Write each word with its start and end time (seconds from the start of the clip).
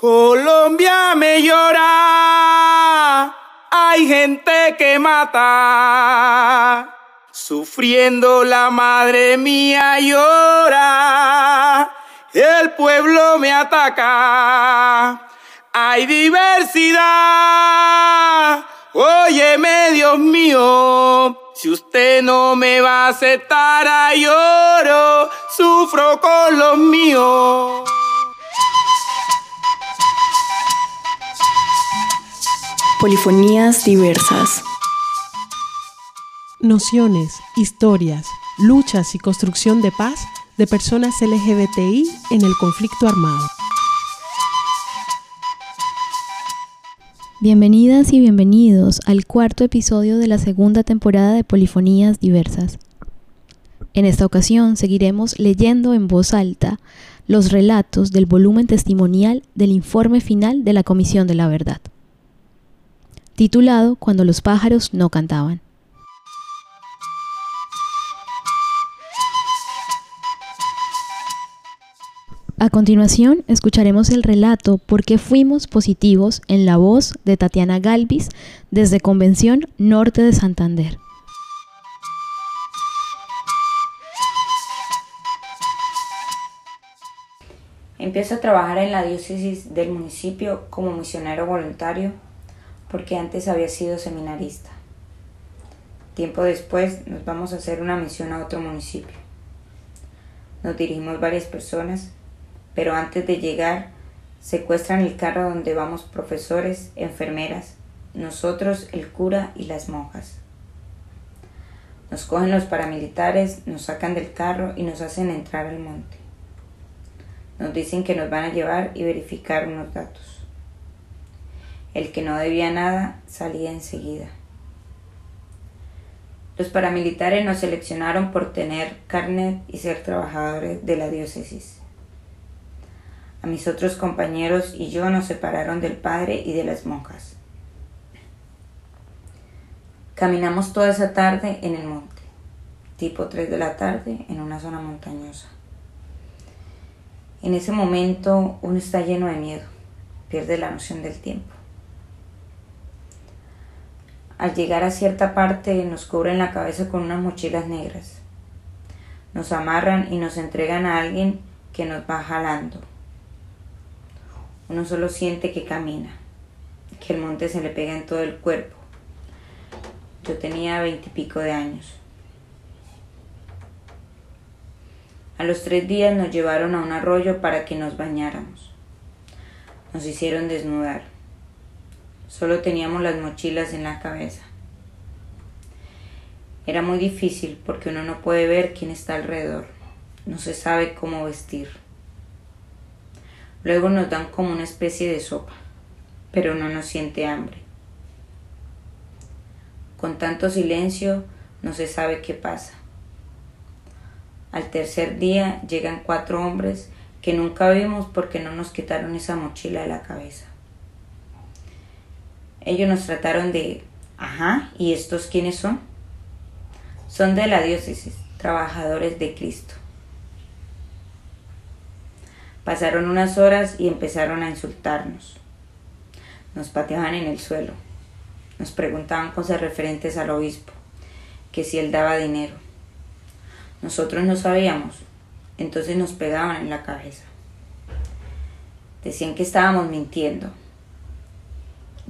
Colombia 0.00 1.14
me 1.16 1.42
llora, 1.42 3.34
hay 3.68 4.06
gente 4.06 4.76
que 4.78 4.96
mata, 5.00 6.94
sufriendo 7.32 8.44
la 8.44 8.70
madre 8.70 9.36
mía 9.36 9.98
llora, 9.98 11.90
el 12.32 12.70
pueblo 12.74 13.40
me 13.40 13.52
ataca, 13.52 15.20
hay 15.72 16.06
diversidad, 16.06 17.02
óyeme 18.92 19.90
Dios 19.94 20.16
mío, 20.20 21.36
si 21.56 21.70
usted 21.70 22.22
no 22.22 22.54
me 22.54 22.80
va 22.80 23.06
a 23.06 23.08
aceptar 23.08 24.14
lloro, 24.14 25.28
sufro 25.56 26.20
con 26.20 26.56
los 26.56 26.78
míos. 26.78 27.82
Polifonías 33.00 33.84
diversas. 33.84 34.60
Nociones, 36.58 37.32
historias, 37.56 38.26
luchas 38.58 39.14
y 39.14 39.20
construcción 39.20 39.82
de 39.82 39.92
paz 39.92 40.18
de 40.56 40.66
personas 40.66 41.14
LGBTI 41.22 42.10
en 42.32 42.44
el 42.44 42.52
conflicto 42.58 43.06
armado. 43.06 43.46
Bienvenidas 47.40 48.12
y 48.12 48.18
bienvenidos 48.18 48.98
al 49.06 49.26
cuarto 49.26 49.62
episodio 49.62 50.18
de 50.18 50.26
la 50.26 50.38
segunda 50.38 50.82
temporada 50.82 51.34
de 51.34 51.44
Polifonías 51.44 52.18
Diversas. 52.18 52.80
En 53.94 54.06
esta 54.06 54.26
ocasión 54.26 54.76
seguiremos 54.76 55.38
leyendo 55.38 55.94
en 55.94 56.08
voz 56.08 56.34
alta 56.34 56.80
los 57.28 57.52
relatos 57.52 58.10
del 58.10 58.26
volumen 58.26 58.66
testimonial 58.66 59.44
del 59.54 59.70
informe 59.70 60.20
final 60.20 60.64
de 60.64 60.72
la 60.72 60.82
Comisión 60.82 61.28
de 61.28 61.36
la 61.36 61.46
Verdad 61.46 61.80
titulado 63.38 63.94
Cuando 63.94 64.24
los 64.24 64.40
pájaros 64.40 64.92
no 64.94 65.10
cantaban. 65.10 65.60
A 72.58 72.68
continuación, 72.68 73.44
escucharemos 73.46 74.10
el 74.10 74.24
relato 74.24 74.78
¿Por 74.78 75.04
qué 75.04 75.18
fuimos 75.18 75.68
positivos? 75.68 76.42
en 76.48 76.66
la 76.66 76.78
voz 76.78 77.14
de 77.24 77.36
Tatiana 77.36 77.78
Galvis 77.78 78.28
desde 78.72 78.98
Convención 78.98 79.60
Norte 79.78 80.20
de 80.22 80.32
Santander. 80.32 80.98
Empiezo 88.00 88.34
a 88.34 88.40
trabajar 88.40 88.78
en 88.78 88.90
la 88.90 89.04
diócesis 89.04 89.74
del 89.74 89.90
municipio 89.90 90.62
como 90.70 90.90
misionero 90.90 91.46
voluntario 91.46 92.14
porque 92.90 93.16
antes 93.16 93.48
había 93.48 93.68
sido 93.68 93.98
seminarista. 93.98 94.70
Tiempo 96.14 96.42
después 96.42 97.06
nos 97.06 97.24
vamos 97.24 97.52
a 97.52 97.56
hacer 97.56 97.80
una 97.80 97.96
misión 97.96 98.32
a 98.32 98.44
otro 98.44 98.60
municipio. 98.60 99.16
Nos 100.62 100.76
dirigimos 100.76 101.20
varias 101.20 101.44
personas, 101.44 102.10
pero 102.74 102.94
antes 102.94 103.26
de 103.26 103.36
llegar 103.36 103.90
secuestran 104.40 105.00
el 105.00 105.16
carro 105.16 105.48
donde 105.48 105.74
vamos 105.74 106.02
profesores, 106.02 106.90
enfermeras, 106.96 107.74
nosotros, 108.14 108.88
el 108.92 109.08
cura 109.08 109.52
y 109.54 109.64
las 109.64 109.88
monjas. 109.88 110.38
Nos 112.10 112.24
cogen 112.24 112.50
los 112.50 112.64
paramilitares, 112.64 113.66
nos 113.66 113.82
sacan 113.82 114.14
del 114.14 114.32
carro 114.32 114.72
y 114.76 114.82
nos 114.82 115.02
hacen 115.02 115.30
entrar 115.30 115.66
al 115.66 115.78
monte. 115.78 116.16
Nos 117.58 117.74
dicen 117.74 118.02
que 118.02 118.14
nos 118.14 118.30
van 118.30 118.44
a 118.44 118.52
llevar 118.52 118.92
y 118.94 119.04
verificar 119.04 119.68
unos 119.68 119.92
datos. 119.92 120.37
El 121.94 122.12
que 122.12 122.22
no 122.22 122.36
debía 122.36 122.70
nada 122.70 123.20
salía 123.26 123.70
enseguida. 123.70 124.28
Los 126.58 126.68
paramilitares 126.68 127.44
nos 127.44 127.58
seleccionaron 127.58 128.32
por 128.32 128.52
tener 128.52 128.96
carnet 129.06 129.62
y 129.68 129.78
ser 129.78 130.02
trabajadores 130.02 130.84
de 130.84 130.96
la 130.96 131.08
diócesis. 131.08 131.78
A 133.42 133.46
mis 133.46 133.68
otros 133.68 133.94
compañeros 133.94 134.74
y 134.76 134.90
yo 134.90 135.08
nos 135.08 135.26
separaron 135.26 135.80
del 135.80 135.96
padre 135.96 136.42
y 136.44 136.52
de 136.52 136.64
las 136.64 136.84
monjas. 136.84 137.36
Caminamos 140.16 140.72
toda 140.72 140.90
esa 140.90 141.12
tarde 141.12 141.60
en 141.62 141.76
el 141.76 141.86
monte, 141.86 142.22
tipo 142.96 143.28
3 143.28 143.48
de 143.48 143.58
la 143.58 143.76
tarde, 143.76 144.26
en 144.28 144.40
una 144.40 144.58
zona 144.58 144.80
montañosa. 144.80 145.46
En 147.40 147.54
ese 147.54 147.70
momento 147.70 148.58
uno 148.62 148.78
está 148.78 149.00
lleno 149.00 149.28
de 149.28 149.36
miedo, 149.36 149.62
pierde 150.28 150.58
la 150.58 150.72
noción 150.72 151.04
del 151.04 151.14
tiempo. 151.20 151.57
Al 154.38 154.54
llegar 154.54 154.84
a 154.84 154.92
cierta 154.92 155.34
parte 155.34 155.84
nos 155.84 156.06
cubren 156.06 156.38
la 156.38 156.52
cabeza 156.52 156.88
con 156.88 157.02
unas 157.02 157.20
mochilas 157.20 157.66
negras. 157.66 158.20
Nos 159.34 159.50
amarran 159.50 160.12
y 160.12 160.18
nos 160.18 160.36
entregan 160.36 160.86
a 160.86 161.00
alguien 161.00 161.40
que 161.72 161.84
nos 161.84 162.02
va 162.08 162.22
jalando. 162.22 162.80
Uno 164.68 164.84
solo 164.84 165.08
siente 165.08 165.52
que 165.52 165.64
camina, 165.64 166.10
que 167.04 167.14
el 167.14 167.20
monte 167.20 167.48
se 167.48 167.60
le 167.60 167.70
pega 167.70 167.94
en 167.94 168.06
todo 168.06 168.22
el 168.22 168.36
cuerpo. 168.36 168.76
Yo 170.22 170.38
tenía 170.38 170.82
veintipico 170.82 171.40
de 171.40 171.50
años. 171.50 171.94
A 175.36 175.44
los 175.44 175.64
tres 175.64 175.88
días 175.88 176.16
nos 176.16 176.30
llevaron 176.30 176.74
a 176.76 176.82
un 176.82 176.92
arroyo 176.92 177.40
para 177.40 177.64
que 177.64 177.76
nos 177.76 177.96
bañáramos. 177.96 178.72
Nos 179.92 180.06
hicieron 180.06 180.48
desnudar. 180.48 181.17
Solo 182.28 182.60
teníamos 182.60 183.02
las 183.02 183.20
mochilas 183.20 183.72
en 183.72 183.84
la 183.84 184.00
cabeza. 184.00 184.42
Era 186.66 186.82
muy 186.82 186.98
difícil 186.98 187.58
porque 187.64 187.88
uno 187.88 188.02
no 188.04 188.20
puede 188.20 188.46
ver 188.46 188.74
quién 188.74 188.90
está 188.90 189.14
alrededor. 189.14 189.66
No 190.26 190.38
se 190.38 190.52
sabe 190.52 190.94
cómo 190.94 191.24
vestir. 191.24 191.70
Luego 193.64 193.88
nos 193.88 194.10
dan 194.10 194.26
como 194.26 194.52
una 194.52 194.64
especie 194.64 195.10
de 195.10 195.20
sopa, 195.20 195.54
pero 196.30 196.52
uno 196.52 196.68
no 196.68 196.82
siente 196.82 197.26
hambre. 197.26 197.56
Con 199.96 200.18
tanto 200.18 200.50
silencio 200.50 201.24
no 201.62 201.72
se 201.72 201.86
sabe 201.86 202.20
qué 202.20 202.34
pasa. 202.34 202.74
Al 204.52 204.70
tercer 204.70 205.18
día 205.18 205.62
llegan 205.62 206.02
cuatro 206.04 206.46
hombres 206.46 206.90
que 207.22 207.32
nunca 207.32 207.70
vimos 207.70 208.06
porque 208.12 208.40
no 208.40 208.52
nos 208.52 208.70
quitaron 208.70 209.16
esa 209.16 209.36
mochila 209.36 209.80
de 209.82 209.88
la 209.88 210.02
cabeza. 210.02 210.44
Ellos 212.68 212.86
nos 212.86 213.06
trataron 213.06 213.50
de, 213.50 213.82
ajá, 214.18 214.72
¿y 214.76 214.92
estos 214.92 215.24
quiénes 215.24 215.56
son? 215.56 215.80
Son 217.08 217.34
de 217.34 217.46
la 217.46 217.62
diócesis, 217.62 218.12
trabajadores 218.36 219.18
de 219.18 219.34
Cristo. 219.34 219.72
Pasaron 222.64 223.08
unas 223.08 223.38
horas 223.38 223.76
y 223.78 223.88
empezaron 223.88 224.42
a 224.42 224.50
insultarnos. 224.50 225.38
Nos 226.54 226.68
pateaban 226.68 227.14
en 227.14 227.26
el 227.28 227.38
suelo. 227.38 227.72
Nos 228.58 228.70
preguntaban 228.72 229.30
cosas 229.30 229.62
referentes 229.62 230.18
al 230.18 230.28
obispo, 230.28 230.74
que 231.52 231.64
si 231.64 231.78
él 231.78 231.90
daba 231.90 232.18
dinero. 232.18 232.56
Nosotros 233.80 234.24
no 234.24 234.36
sabíamos, 234.36 234.96
entonces 235.56 235.96
nos 235.96 236.12
pegaban 236.12 236.56
en 236.56 236.68
la 236.68 236.82
cabeza. 236.82 237.24
Decían 239.02 239.34
que 239.34 239.44
estábamos 239.44 239.88
mintiendo, 239.88 240.50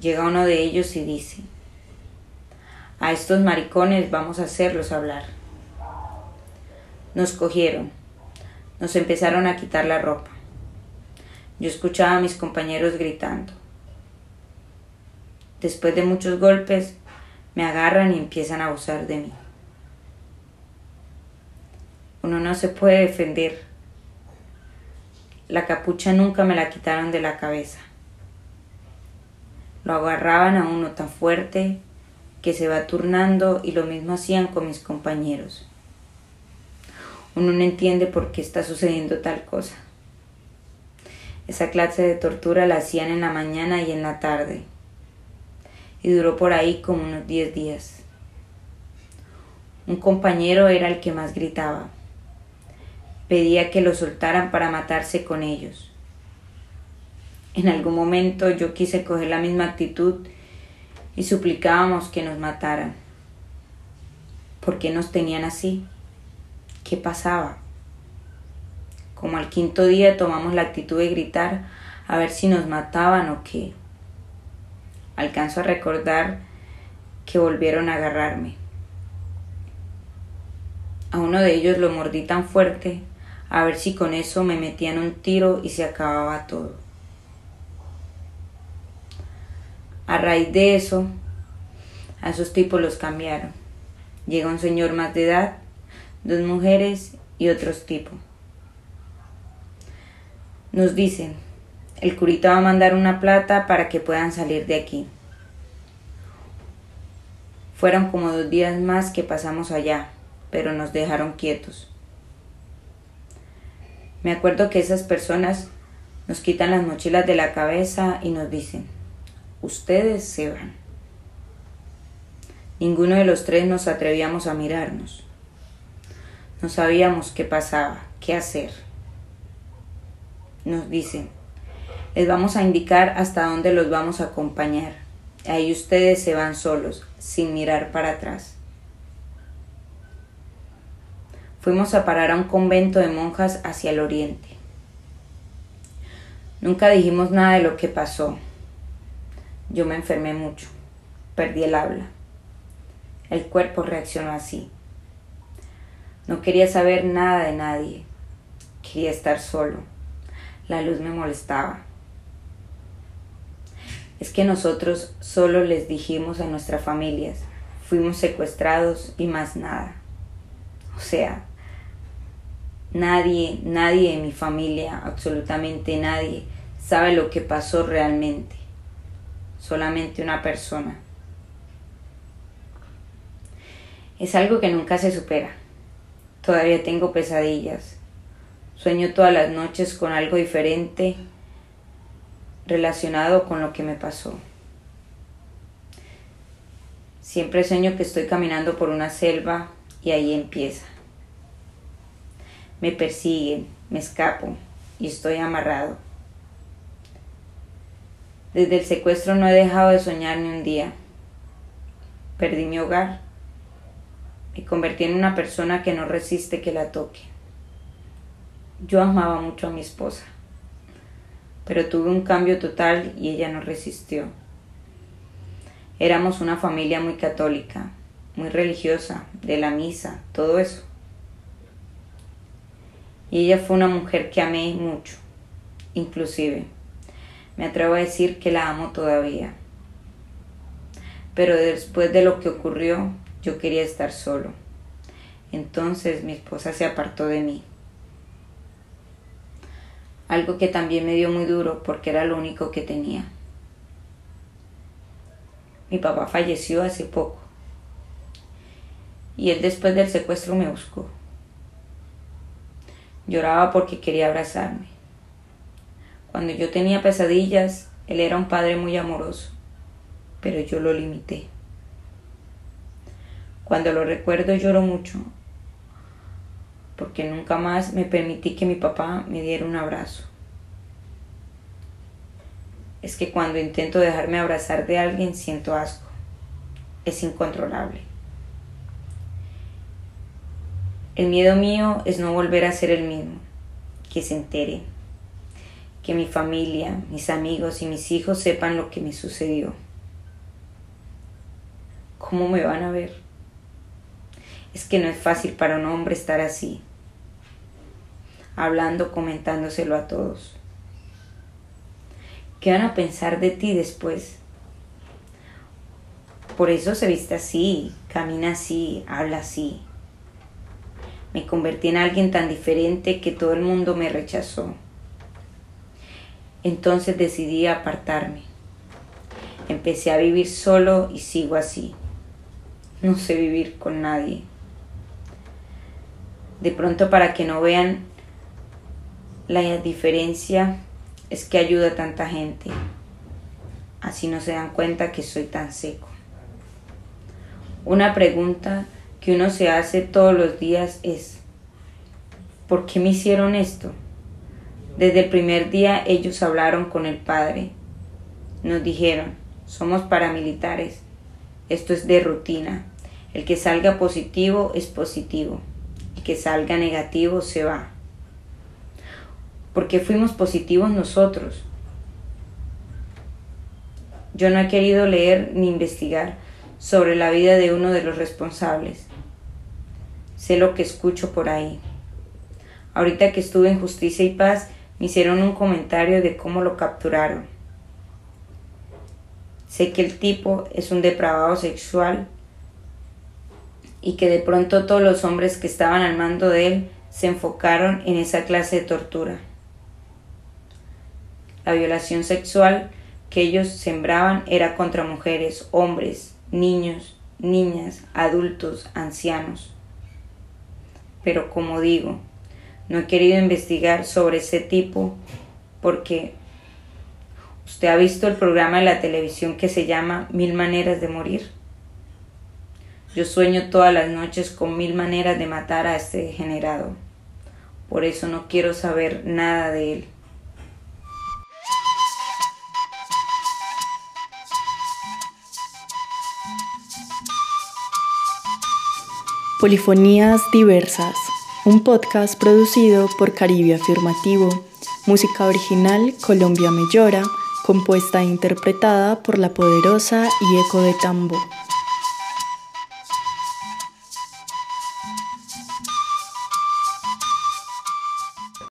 Llega 0.00 0.24
uno 0.24 0.44
de 0.44 0.62
ellos 0.62 0.94
y 0.94 1.04
dice, 1.04 1.42
a 3.00 3.10
estos 3.10 3.40
maricones 3.40 4.10
vamos 4.10 4.38
a 4.38 4.44
hacerlos 4.44 4.92
hablar. 4.92 5.24
Nos 7.14 7.32
cogieron, 7.32 7.90
nos 8.78 8.94
empezaron 8.94 9.48
a 9.48 9.56
quitar 9.56 9.86
la 9.86 10.00
ropa. 10.00 10.30
Yo 11.58 11.68
escuchaba 11.68 12.18
a 12.18 12.20
mis 12.20 12.36
compañeros 12.36 12.96
gritando. 12.96 13.52
Después 15.60 15.96
de 15.96 16.04
muchos 16.04 16.38
golpes, 16.38 16.94
me 17.56 17.64
agarran 17.64 18.14
y 18.14 18.18
empiezan 18.18 18.60
a 18.60 18.66
abusar 18.66 19.08
de 19.08 19.16
mí. 19.16 19.32
Uno 22.22 22.38
no 22.38 22.54
se 22.54 22.68
puede 22.68 23.00
defender. 23.00 23.64
La 25.48 25.66
capucha 25.66 26.12
nunca 26.12 26.44
me 26.44 26.54
la 26.54 26.70
quitaron 26.70 27.10
de 27.10 27.20
la 27.20 27.38
cabeza. 27.38 27.80
Lo 29.88 29.94
agarraban 29.94 30.58
a 30.58 30.68
uno 30.68 30.90
tan 30.90 31.08
fuerte 31.08 31.78
que 32.42 32.52
se 32.52 32.68
va 32.68 32.86
turnando 32.86 33.62
y 33.64 33.72
lo 33.72 33.86
mismo 33.86 34.12
hacían 34.12 34.48
con 34.48 34.66
mis 34.66 34.80
compañeros. 34.80 35.66
Uno 37.34 37.52
no 37.52 37.64
entiende 37.64 38.06
por 38.06 38.30
qué 38.30 38.42
está 38.42 38.62
sucediendo 38.62 39.20
tal 39.20 39.46
cosa. 39.46 39.76
Esa 41.46 41.70
clase 41.70 42.02
de 42.02 42.16
tortura 42.16 42.66
la 42.66 42.76
hacían 42.76 43.08
en 43.08 43.22
la 43.22 43.32
mañana 43.32 43.80
y 43.80 43.90
en 43.90 44.02
la 44.02 44.20
tarde. 44.20 44.60
Y 46.02 46.12
duró 46.12 46.36
por 46.36 46.52
ahí 46.52 46.82
como 46.82 47.04
unos 47.04 47.26
diez 47.26 47.54
días. 47.54 48.00
Un 49.86 49.96
compañero 49.96 50.68
era 50.68 50.88
el 50.88 51.00
que 51.00 51.12
más 51.12 51.32
gritaba. 51.32 51.88
Pedía 53.26 53.70
que 53.70 53.80
lo 53.80 53.94
soltaran 53.94 54.50
para 54.50 54.70
matarse 54.70 55.24
con 55.24 55.42
ellos. 55.42 55.87
En 57.54 57.68
algún 57.68 57.94
momento 57.94 58.50
yo 58.50 58.74
quise 58.74 59.04
coger 59.04 59.28
la 59.28 59.40
misma 59.40 59.64
actitud 59.64 60.26
y 61.16 61.24
suplicábamos 61.24 62.08
que 62.08 62.22
nos 62.22 62.38
mataran. 62.38 62.94
¿Por 64.60 64.78
qué 64.78 64.90
nos 64.90 65.10
tenían 65.10 65.44
así? 65.44 65.84
¿Qué 66.84 66.96
pasaba? 66.96 67.58
Como 69.14 69.36
al 69.36 69.48
quinto 69.48 69.86
día 69.86 70.16
tomamos 70.16 70.54
la 70.54 70.62
actitud 70.62 70.98
de 70.98 71.08
gritar 71.08 71.64
a 72.06 72.18
ver 72.18 72.30
si 72.30 72.48
nos 72.48 72.66
mataban 72.66 73.28
o 73.30 73.42
qué. 73.42 73.72
Alcanzo 75.16 75.60
a 75.60 75.64
recordar 75.64 76.38
que 77.26 77.38
volvieron 77.38 77.88
a 77.88 77.94
agarrarme. 77.94 78.54
A 81.10 81.18
uno 81.18 81.40
de 81.40 81.54
ellos 81.54 81.78
lo 81.78 81.90
mordí 81.90 82.22
tan 82.22 82.44
fuerte 82.44 83.02
a 83.50 83.64
ver 83.64 83.76
si 83.76 83.94
con 83.94 84.14
eso 84.14 84.44
me 84.44 84.56
metían 84.56 84.98
un 84.98 85.14
tiro 85.14 85.60
y 85.62 85.70
se 85.70 85.84
acababa 85.84 86.46
todo. 86.46 86.87
A 90.08 90.16
raíz 90.16 90.50
de 90.54 90.74
eso, 90.74 91.06
a 92.22 92.30
esos 92.30 92.54
tipos 92.54 92.80
los 92.80 92.96
cambiaron. 92.96 93.52
Llega 94.26 94.48
un 94.48 94.58
señor 94.58 94.94
más 94.94 95.12
de 95.12 95.26
edad, 95.26 95.58
dos 96.24 96.40
mujeres 96.40 97.12
y 97.38 97.50
otros 97.50 97.84
tipos. 97.84 98.14
Nos 100.72 100.94
dicen, 100.94 101.34
el 102.00 102.16
curita 102.16 102.52
va 102.52 102.56
a 102.56 102.62
mandar 102.62 102.94
una 102.94 103.20
plata 103.20 103.66
para 103.66 103.90
que 103.90 104.00
puedan 104.00 104.32
salir 104.32 104.64
de 104.64 104.76
aquí. 104.76 105.06
Fueron 107.76 108.10
como 108.10 108.32
dos 108.32 108.48
días 108.48 108.80
más 108.80 109.10
que 109.10 109.22
pasamos 109.22 109.70
allá, 109.72 110.08
pero 110.50 110.72
nos 110.72 110.94
dejaron 110.94 111.34
quietos. 111.34 111.90
Me 114.22 114.32
acuerdo 114.32 114.70
que 114.70 114.78
esas 114.78 115.02
personas 115.02 115.68
nos 116.28 116.40
quitan 116.40 116.70
las 116.70 116.86
mochilas 116.86 117.26
de 117.26 117.34
la 117.34 117.52
cabeza 117.52 118.20
y 118.22 118.30
nos 118.30 118.50
dicen, 118.50 118.86
ustedes 119.62 120.24
se 120.24 120.50
van. 120.50 120.74
Ninguno 122.80 123.16
de 123.16 123.24
los 123.24 123.44
tres 123.44 123.66
nos 123.66 123.88
atrevíamos 123.88 124.46
a 124.46 124.54
mirarnos. 124.54 125.24
No 126.62 126.68
sabíamos 126.68 127.30
qué 127.30 127.44
pasaba, 127.44 128.02
qué 128.20 128.34
hacer. 128.34 128.70
Nos 130.64 130.88
dicen, 130.90 131.28
les 132.14 132.26
vamos 132.26 132.56
a 132.56 132.62
indicar 132.62 133.10
hasta 133.10 133.46
dónde 133.46 133.72
los 133.72 133.90
vamos 133.90 134.20
a 134.20 134.24
acompañar. 134.24 134.92
Ahí 135.46 135.72
ustedes 135.72 136.22
se 136.22 136.34
van 136.34 136.54
solos, 136.54 137.04
sin 137.18 137.54
mirar 137.54 137.90
para 137.90 138.10
atrás. 138.10 138.54
Fuimos 141.60 141.94
a 141.94 142.04
parar 142.04 142.30
a 142.30 142.36
un 142.36 142.44
convento 142.44 142.98
de 142.98 143.08
monjas 143.08 143.60
hacia 143.64 143.90
el 143.90 144.00
oriente. 144.00 144.48
Nunca 146.60 146.88
dijimos 146.88 147.30
nada 147.30 147.54
de 147.54 147.62
lo 147.62 147.76
que 147.76 147.88
pasó. 147.88 148.38
Yo 149.70 149.84
me 149.84 149.96
enfermé 149.96 150.32
mucho, 150.34 150.68
perdí 151.34 151.64
el 151.64 151.74
habla. 151.74 152.06
El 153.30 153.46
cuerpo 153.46 153.82
reaccionó 153.82 154.32
así. 154.32 154.70
No 156.26 156.40
quería 156.40 156.66
saber 156.66 157.04
nada 157.04 157.44
de 157.44 157.52
nadie. 157.52 158.04
Quería 158.82 159.10
estar 159.10 159.40
solo. 159.40 159.78
La 160.68 160.82
luz 160.82 161.00
me 161.00 161.10
molestaba. 161.10 161.80
Es 164.20 164.30
que 164.30 164.44
nosotros 164.44 165.14
solo 165.20 165.64
les 165.64 165.86
dijimos 165.86 166.40
a 166.40 166.46
nuestras 166.46 166.82
familias, 166.82 167.40
fuimos 167.86 168.16
secuestrados 168.16 169.14
y 169.16 169.26
más 169.26 169.54
nada. 169.54 169.94
O 170.96 171.00
sea, 171.00 171.44
nadie, 172.92 173.60
nadie 173.62 174.14
en 174.14 174.22
mi 174.22 174.32
familia, 174.32 175.00
absolutamente 175.04 175.98
nadie, 175.98 176.44
sabe 176.84 177.12
lo 177.12 177.30
que 177.30 177.40
pasó 177.40 177.86
realmente. 177.86 178.56
Solamente 179.58 180.22
una 180.22 180.42
persona. 180.42 180.96
Es 184.18 184.34
algo 184.34 184.60
que 184.60 184.70
nunca 184.70 184.98
se 184.98 185.12
supera. 185.12 185.50
Todavía 186.42 186.82
tengo 186.82 187.12
pesadillas. 187.12 187.96
Sueño 188.76 189.12
todas 189.12 189.32
las 189.32 189.50
noches 189.50 189.94
con 189.94 190.12
algo 190.12 190.36
diferente 190.36 191.16
relacionado 192.66 193.44
con 193.46 193.60
lo 193.60 193.72
que 193.72 193.82
me 193.82 193.94
pasó. 193.94 194.38
Siempre 197.20 197.64
sueño 197.64 197.96
que 197.96 198.02
estoy 198.02 198.26
caminando 198.26 198.78
por 198.78 198.88
una 198.88 199.10
selva 199.10 199.68
y 200.02 200.12
ahí 200.12 200.32
empieza. 200.32 200.86
Me 202.80 202.92
persiguen, 202.92 203.66
me 203.90 203.98
escapo 203.98 204.56
y 204.98 205.08
estoy 205.08 205.36
amarrado. 205.36 205.98
Desde 208.58 208.80
el 208.80 208.84
secuestro 208.84 209.36
no 209.36 209.46
he 209.46 209.52
dejado 209.52 209.90
de 209.90 210.00
soñar 210.00 210.38
ni 210.38 210.48
un 210.48 210.64
día. 210.64 210.92
Perdí 212.38 212.64
mi 212.64 212.80
hogar. 212.80 213.20
Me 214.52 214.64
convertí 214.64 215.04
en 215.04 215.14
una 215.14 215.36
persona 215.36 215.84
que 215.84 215.94
no 215.94 216.06
resiste 216.06 216.60
que 216.60 216.72
la 216.72 216.90
toque. 216.90 217.20
Yo 218.84 219.00
amaba 219.00 219.40
mucho 219.40 219.68
a 219.68 219.70
mi 219.70 219.80
esposa, 219.80 220.24
pero 221.64 221.88
tuve 221.88 222.10
un 222.10 222.22
cambio 222.22 222.58
total 222.58 223.14
y 223.16 223.28
ella 223.28 223.48
no 223.48 223.60
resistió. 223.60 224.24
Éramos 226.00 226.40
una 226.40 226.56
familia 226.56 226.98
muy 226.98 227.14
católica, 227.14 227.92
muy 228.34 228.48
religiosa, 228.48 229.26
de 229.40 229.58
la 229.58 229.70
misa, 229.70 230.24
todo 230.32 230.58
eso. 230.58 230.82
Y 233.30 233.44
ella 233.44 233.58
fue 233.58 233.76
una 233.76 233.86
mujer 233.86 234.30
que 234.30 234.42
amé 234.42 234.74
mucho, 234.74 235.14
inclusive. 235.94 236.66
Me 237.58 237.66
atrevo 237.66 237.94
a 237.94 237.98
decir 237.98 238.38
que 238.38 238.52
la 238.52 238.70
amo 238.70 238.92
todavía. 238.92 239.52
Pero 241.34 241.56
después 241.56 242.12
de 242.12 242.22
lo 242.22 242.38
que 242.38 242.48
ocurrió, 242.48 243.10
yo 243.42 243.58
quería 243.58 243.82
estar 243.82 244.12
solo. 244.12 244.52
Entonces 245.50 246.22
mi 246.22 246.32
esposa 246.32 246.72
se 246.72 246.86
apartó 246.86 247.26
de 247.26 247.40
mí. 247.40 247.64
Algo 250.28 250.56
que 250.56 250.68
también 250.68 251.04
me 251.04 251.14
dio 251.14 251.30
muy 251.30 251.46
duro 251.46 251.82
porque 251.82 252.10
era 252.10 252.24
lo 252.24 252.36
único 252.36 252.70
que 252.70 252.82
tenía. 252.82 253.24
Mi 255.90 255.98
papá 255.98 256.28
falleció 256.28 256.82
hace 256.82 257.06
poco. 257.06 257.38
Y 259.36 259.50
él 259.50 259.62
después 259.62 259.96
del 259.96 260.08
secuestro 260.08 260.54
me 260.54 260.68
buscó. 260.68 261.08
Lloraba 263.26 263.72
porque 263.72 263.98
quería 263.98 264.28
abrazarme. 264.28 264.97
Cuando 266.32 266.52
yo 266.52 266.70
tenía 266.70 267.02
pesadillas, 267.02 267.88
él 268.06 268.20
era 268.20 268.36
un 268.36 268.48
padre 268.48 268.76
muy 268.76 268.96
amoroso, 268.96 269.50
pero 270.40 270.60
yo 270.60 270.80
lo 270.80 270.92
limité. 270.92 271.46
Cuando 273.64 273.92
lo 273.92 274.04
recuerdo 274.04 274.54
lloro 274.54 274.80
mucho, 274.80 275.24
porque 276.96 277.24
nunca 277.30 277.58
más 277.58 277.92
me 277.92 278.04
permití 278.04 278.56
que 278.56 278.66
mi 278.66 278.74
papá 278.74 279.24
me 279.28 279.40
diera 279.40 279.64
un 279.64 279.76
abrazo. 279.76 280.24
Es 283.02 283.16
que 283.16 283.30
cuando 283.30 283.58
intento 283.58 284.00
dejarme 284.00 284.40
abrazar 284.40 284.86
de 284.86 284.98
alguien 284.98 285.34
siento 285.34 285.74
asco. 285.74 286.08
Es 287.04 287.22
incontrolable. 287.22 288.00
El 291.14 291.28
miedo 291.28 291.56
mío 291.56 292.02
es 292.04 292.18
no 292.18 292.32
volver 292.32 292.64
a 292.64 292.72
ser 292.72 292.90
el 292.90 293.04
mismo, 293.04 293.36
que 294.12 294.22
se 294.22 294.36
entere, 294.36 294.82
que 296.08 296.14
mi 296.14 296.24
familia, 296.24 297.02
mis 297.10 297.28
amigos 297.28 297.82
y 297.82 297.86
mis 297.86 298.10
hijos 298.12 298.38
sepan 298.38 298.78
lo 298.78 298.88
que 298.88 299.02
me 299.02 299.12
sucedió. 299.12 299.74
¿Cómo 302.16 302.48
me 302.48 302.64
van 302.64 302.82
a 302.82 302.90
ver? 302.90 303.14
Es 304.72 304.86
que 304.86 305.00
no 305.00 305.08
es 305.08 305.18
fácil 305.18 305.52
para 305.52 305.76
un 305.76 305.84
hombre 305.84 306.14
estar 306.14 306.40
así, 306.40 306.80
hablando, 308.56 309.12
comentándoselo 309.12 309.94
a 309.94 310.08
todos. 310.08 310.56
¿Qué 312.60 312.72
van 312.72 312.86
a 312.86 312.94
pensar 312.94 313.38
de 313.38 313.50
ti 313.50 313.74
después? 313.74 314.38
Por 316.56 316.70
eso 316.70 316.94
se 316.94 317.06
viste 317.06 317.34
así, 317.34 317.94
camina 318.10 318.52
así, 318.52 319.04
habla 319.06 319.40
así. 319.40 319.82
Me 321.34 321.44
convertí 321.44 321.88
en 321.88 321.98
alguien 321.98 322.30
tan 322.30 322.48
diferente 322.48 323.20
que 323.20 323.30
todo 323.30 323.52
el 323.52 323.60
mundo 323.60 323.94
me 323.94 324.08
rechazó. 324.08 324.74
Entonces 326.62 327.16
decidí 327.16 327.66
apartarme. 327.66 328.42
Empecé 329.68 330.10
a 330.10 330.16
vivir 330.16 330.48
solo 330.48 331.10
y 331.12 331.20
sigo 331.20 331.56
así. 331.56 331.94
No 333.02 333.16
sé 333.16 333.34
vivir 333.34 333.78
con 333.78 334.02
nadie. 334.02 334.42
De 336.60 336.72
pronto 336.72 337.10
para 337.10 337.34
que 337.34 337.44
no 337.44 337.60
vean 337.60 338.00
la 339.46 339.62
diferencia 339.78 340.78
es 341.30 341.44
que 341.44 341.58
ayuda 341.58 341.88
a 341.88 341.94
tanta 341.94 342.28
gente. 342.28 342.70
Así 344.00 344.28
no 344.28 344.40
se 344.40 344.52
dan 344.52 344.70
cuenta 344.70 345.12
que 345.12 345.22
soy 345.22 345.44
tan 345.44 345.72
seco. 345.72 346.08
Una 347.84 348.14
pregunta 348.14 348.86
que 349.20 349.34
uno 349.34 349.50
se 349.50 349.70
hace 349.70 350.02
todos 350.02 350.34
los 350.34 350.58
días 350.58 351.00
es, 351.02 351.38
¿por 352.66 352.86
qué 352.86 353.00
me 353.00 353.10
hicieron 353.10 353.54
esto? 353.54 353.92
Desde 354.98 355.20
el 355.20 355.30
primer 355.30 355.70
día 355.70 356.02
ellos 356.04 356.42
hablaron 356.42 356.86
con 356.86 357.06
el 357.06 357.18
padre. 357.18 357.70
Nos 358.64 358.82
dijeron, 358.82 359.36
somos 359.64 360.02
paramilitares. 360.02 361.02
Esto 361.68 361.92
es 361.92 362.08
de 362.08 362.18
rutina. 362.18 362.84
El 363.32 363.44
que 363.44 363.54
salga 363.54 364.00
positivo 364.00 364.72
es 364.74 364.86
positivo. 364.86 365.60
El 366.16 366.24
que 366.24 366.34
salga 366.34 366.76
negativo 366.78 367.42
se 367.42 367.62
va. 367.62 367.90
Porque 369.72 370.00
fuimos 370.00 370.32
positivos 370.32 370.90
nosotros. 370.90 371.62
Yo 374.34 374.50
no 374.50 374.58
he 374.58 374.66
querido 374.66 375.06
leer 375.06 375.52
ni 375.54 375.68
investigar 375.68 376.38
sobre 376.80 377.14
la 377.14 377.30
vida 377.30 377.56
de 377.56 377.72
uno 377.72 377.92
de 377.92 378.02
los 378.02 378.18
responsables. 378.18 379.06
Sé 380.34 380.56
lo 380.56 380.74
que 380.74 380.82
escucho 380.82 381.30
por 381.30 381.48
ahí. 381.48 381.78
Ahorita 382.94 383.30
que 383.30 383.38
estuve 383.38 383.70
en 383.70 383.80
Justicia 383.80 384.24
y 384.24 384.30
Paz, 384.30 384.70
me 384.98 385.06
hicieron 385.06 385.42
un 385.42 385.52
comentario 385.52 386.22
de 386.22 386.36
cómo 386.36 386.62
lo 386.62 386.76
capturaron. 386.76 387.46
Sé 389.68 389.92
que 389.92 390.04
el 390.04 390.18
tipo 390.18 390.64
es 390.74 390.90
un 390.90 391.02
depravado 391.02 391.56
sexual 391.56 392.26
y 394.00 394.16
que 394.16 394.28
de 394.28 394.38
pronto 394.38 394.86
todos 394.86 395.02
los 395.02 395.24
hombres 395.24 395.56
que 395.56 395.66
estaban 395.66 396.02
al 396.02 396.16
mando 396.16 396.48
de 396.48 396.66
él 396.66 396.90
se 397.10 397.26
enfocaron 397.26 398.02
en 398.06 398.16
esa 398.16 398.44
clase 398.44 398.80
de 398.80 398.86
tortura. 398.86 399.38
La 401.64 401.74
violación 401.74 402.24
sexual 402.24 402.90
que 403.30 403.42
ellos 403.42 403.68
sembraban 403.68 404.42
era 404.46 404.74
contra 404.74 405.04
mujeres, 405.04 405.68
hombres, 405.70 406.34
niños, 406.50 407.18
niñas, 407.38 408.04
adultos, 408.14 408.88
ancianos. 408.94 409.74
Pero 411.22 411.50
como 411.50 411.80
digo, 411.80 412.20
no 412.88 412.98
he 412.98 413.06
querido 413.06 413.38
investigar 413.38 414.04
sobre 414.04 414.38
ese 414.38 414.60
tipo 414.60 415.16
porque 415.80 416.32
usted 417.66 417.88
ha 417.88 417.96
visto 417.96 418.26
el 418.26 418.36
programa 418.36 418.78
de 418.78 418.84
la 418.84 419.00
televisión 419.00 419.56
que 419.56 419.68
se 419.68 419.86
llama 419.86 420.28
Mil 420.32 420.54
Maneras 420.54 421.00
de 421.00 421.08
Morir. 421.08 421.50
Yo 423.14 423.24
sueño 423.24 423.70
todas 423.70 423.92
las 423.92 424.08
noches 424.08 424.50
con 424.50 424.76
mil 424.76 424.94
maneras 424.94 425.38
de 425.38 425.46
matar 425.46 425.86
a 425.86 425.96
este 425.96 426.18
degenerado. 426.18 426.94
Por 427.88 428.04
eso 428.04 428.28
no 428.28 428.48
quiero 428.48 428.74
saber 428.74 429.22
nada 429.24 429.70
de 429.70 429.92
él. 429.92 430.04
Polifonías 439.60 440.40
Diversas, 440.52 441.16
un 441.68 441.84
podcast 441.84 442.38
producido 442.40 443.10
por 443.18 443.34
Caribe 443.34 443.74
Afirmativo, 443.74 444.48
música 445.06 445.44
original 445.44 446.14
Colombia 446.18 446.70
Me 446.70 446.88
Llora, 446.90 447.22
compuesta 447.62 448.22
e 448.22 448.24
interpretada 448.24 449.22
por 449.22 449.36
La 449.36 449.52
Poderosa 449.52 450.26
y 450.40 450.60
Eco 450.66 450.80
de 450.80 450.94
Tambo. 450.94 451.36